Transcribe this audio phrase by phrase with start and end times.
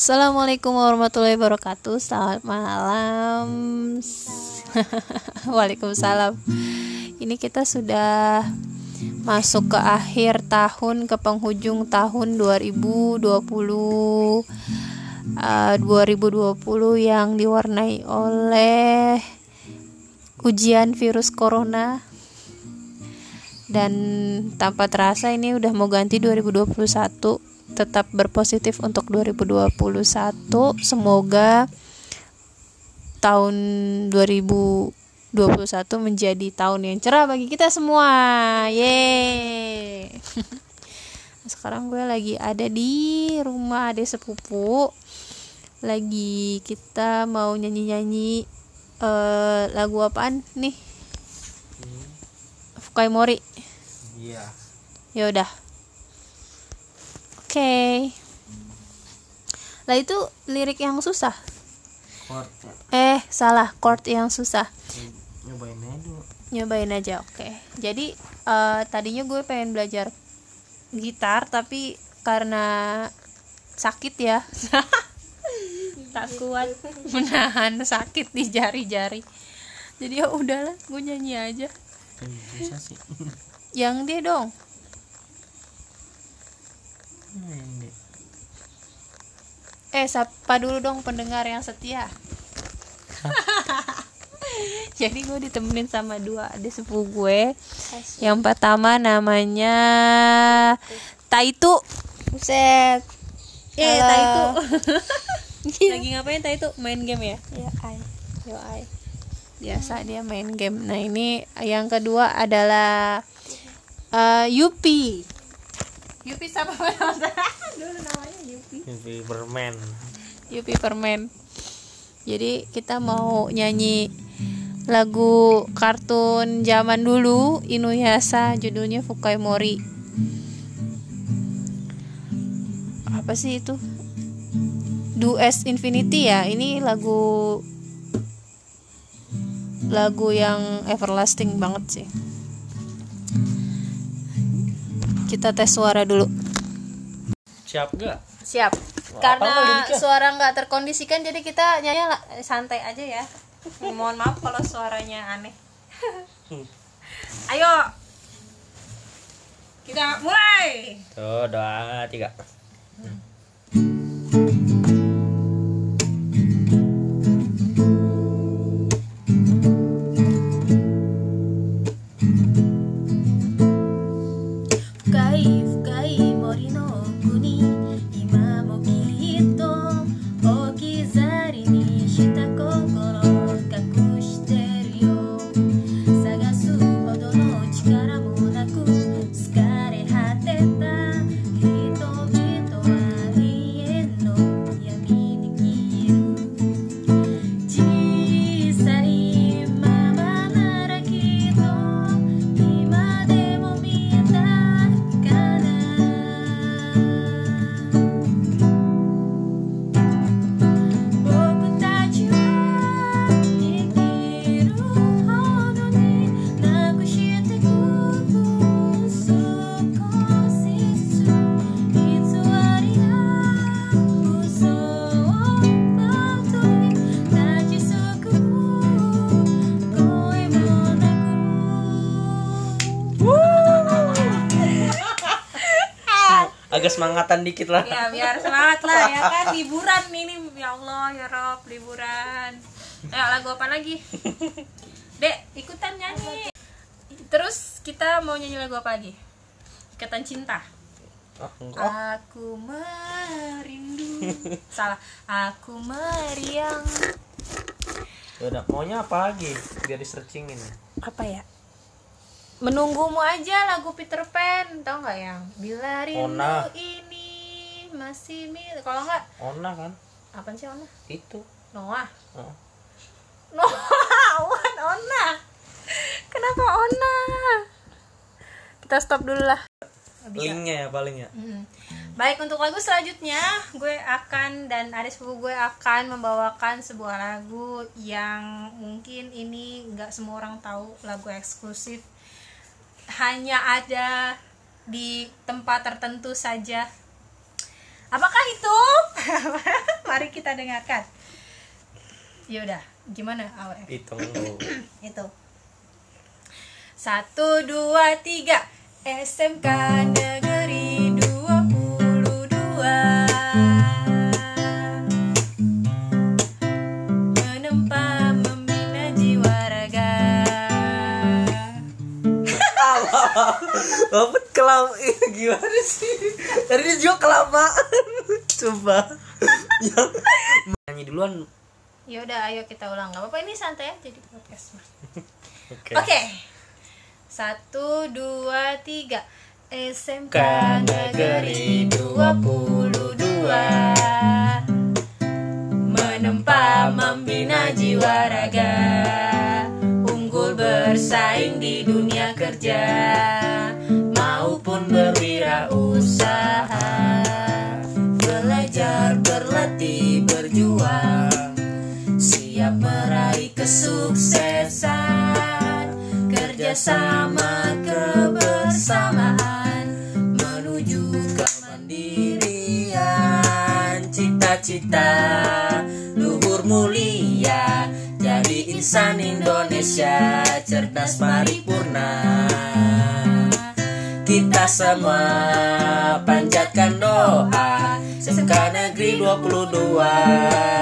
[0.00, 2.00] Assalamualaikum warahmatullahi wabarakatuh.
[2.00, 4.00] Selamat malam.
[5.52, 6.40] Waalaikumsalam.
[7.20, 8.40] Ini kita sudah
[9.28, 14.40] masuk ke akhir tahun ke penghujung tahun 2020 uh,
[15.76, 15.76] 2020
[16.96, 19.20] yang diwarnai oleh
[20.40, 22.00] ujian virus corona
[23.68, 23.92] dan
[24.56, 29.74] tanpa terasa ini udah mau ganti 2021 tetap berpositif untuk 2021
[30.82, 31.70] semoga
[33.20, 33.54] tahun
[34.12, 34.94] 2021
[36.00, 38.08] menjadi tahun yang cerah bagi kita semua.
[38.72, 40.08] Ye
[41.52, 44.90] sekarang gue lagi ada di rumah ade sepupu.
[45.80, 48.44] Lagi kita mau nyanyi-nyanyi
[49.00, 50.76] uh, lagu apaan nih?
[52.80, 53.40] Fukai Mori
[54.20, 54.44] Iya.
[55.16, 55.48] ya udah
[57.50, 58.14] okay.
[59.90, 60.14] lah itu
[60.46, 61.34] lirik yang susah
[62.30, 62.46] Chord.
[62.94, 64.70] eh salah chord yang susah
[65.50, 66.22] Nyobain aja dulu.
[66.54, 67.50] nyobain aja oke
[67.82, 68.14] jadi
[68.46, 70.14] eh, tadinya gue pengen belajar
[70.94, 73.06] gitar tapi karena
[73.74, 74.46] sakit ya
[76.14, 76.70] tak kuat
[77.10, 79.26] menahan sakit di jari-jari
[79.98, 81.68] jadi ya udahlah gue nyanyi aja
[82.78, 82.94] sih.
[83.74, 84.54] yang dia dong
[89.90, 92.06] Eh sapa dulu dong pendengar yang setia.
[95.00, 97.54] Jadi gue ditemenin sama dua adik sepupu gue.
[98.22, 99.78] Yang pertama namanya
[101.26, 101.74] Taitu.
[102.30, 103.02] Buset.
[103.74, 103.98] eh.
[103.98, 104.44] Taitu.
[105.94, 106.68] Lagi ngapain Taitu?
[106.78, 107.38] Main game ya?
[107.56, 107.98] Ya, ay.
[108.46, 108.86] Yo, ai.
[109.60, 110.80] biasa dia main game.
[110.88, 113.20] Nah ini yang kedua adalah
[114.08, 115.26] eh, Yupi
[116.20, 116.76] Yupi siapa
[117.80, 118.84] dulu namanya Yupi.
[118.84, 119.72] Ini bermain.
[120.52, 121.32] Yupi permen.
[122.28, 124.12] Jadi kita mau nyanyi
[124.84, 129.80] lagu kartun zaman dulu Inuyasha judulnya Fukai Mori.
[133.16, 133.80] Apa sih itu?
[135.16, 136.44] Do as Infinity ya?
[136.44, 137.64] Ini lagu
[139.88, 142.06] lagu yang everlasting banget sih
[145.30, 146.26] kita tes suara dulu
[147.70, 148.18] Siap gak?
[148.42, 148.72] Siap.
[149.14, 152.02] Wah, Karena suara nggak terkondisikan, jadi kita nyanyi
[152.42, 153.22] santai aja ya.
[153.94, 155.54] Mohon maaf kalau suaranya aneh.
[156.50, 156.66] Hmm.
[157.54, 157.94] Ayo,
[159.86, 160.98] kita mulai.
[161.14, 162.34] Tuh, doa tiga.
[175.00, 176.84] Fukai fukai mori no
[177.22, 177.69] kuni, ima
[236.80, 237.84] Agak semangatan dikit lah.
[237.84, 239.44] ya biar semangat lah ya kan.
[239.52, 242.56] Liburan ini ya Allah ya Rob liburan.
[243.12, 244.00] Ayo lagu apa lagi?
[245.20, 246.48] Dek ikutan nyanyi.
[247.28, 249.12] Terus kita mau nyanyi lagu apa lagi?
[250.00, 250.64] Ikatan cinta.
[251.40, 251.48] Oh,
[252.12, 254.20] aku merindu.
[254.68, 255.00] Salah.
[255.24, 256.84] Aku meriang.
[258.40, 259.52] Udah, maunya apa lagi?
[259.84, 260.60] Biar di searchingin.
[261.00, 261.40] apa ya
[262.60, 266.68] menunggumu aja lagu Peter Pan tau nggak yang bila rindu Ona.
[266.76, 267.28] ini
[267.96, 269.92] masih mil kalau nggak Ona kan?
[270.36, 271.40] apa sih Ona Itu.
[271.72, 272.04] Noah
[272.36, 272.52] Oh.
[273.56, 275.24] Noah Wan Ona
[276.28, 277.16] kenapa Ona
[278.84, 279.64] kita stop dulu lah
[280.30, 280.52] Bisa.
[280.52, 281.32] Linknya ya paling ya.
[281.32, 281.64] Mm.
[282.14, 283.40] Baik untuk lagu selanjutnya
[283.72, 290.44] gue akan dan adik sepupu gue akan membawakan sebuah lagu yang mungkin ini nggak semua
[290.44, 292.04] orang tahu lagu eksklusif
[293.10, 294.38] hanya ada
[294.86, 296.86] di tempat tertentu saja.
[298.10, 298.78] Apakah itu?
[300.34, 301.02] kita dengarkan.
[302.50, 302.82] Yaudah,
[303.14, 304.58] gimana awal Hitung dulu.
[305.02, 305.26] itu
[306.98, 308.60] satu dua tiga
[309.06, 309.66] SMK
[310.12, 310.59] Negeri
[324.10, 326.10] Bapak kelam ini gimana sih?
[326.66, 327.86] Tadi dia juga kelamaan.
[328.50, 329.06] Coba.
[329.80, 330.10] Yang
[330.86, 331.32] nyanyi duluan.
[332.10, 334.88] yaudah ayo kita ulang nggak apa-apa ini santai aja di podcast mas
[335.70, 335.94] Oke.
[335.94, 336.18] Oke.
[337.30, 339.22] Satu, dua, tiga.
[339.70, 340.34] SMK
[340.82, 343.46] Negeri 22
[345.86, 348.74] Menempa membina jiwa raga
[350.10, 352.82] Unggul bersaing di dunia kerja
[363.00, 364.92] meraih kesuksesan.
[366.28, 369.88] Kerjasama kebersamaan
[370.36, 371.08] Menuju
[371.40, 374.04] kemandirian.
[374.12, 375.16] Cita-cita
[376.14, 377.88] luhur mulia
[378.20, 380.44] Jadi insan Indonesia.
[380.68, 382.44] Cerdas paripurna.
[384.28, 385.24] Kita semua
[386.22, 387.96] panjatkan doa.
[388.20, 390.79] SMK Negeri 22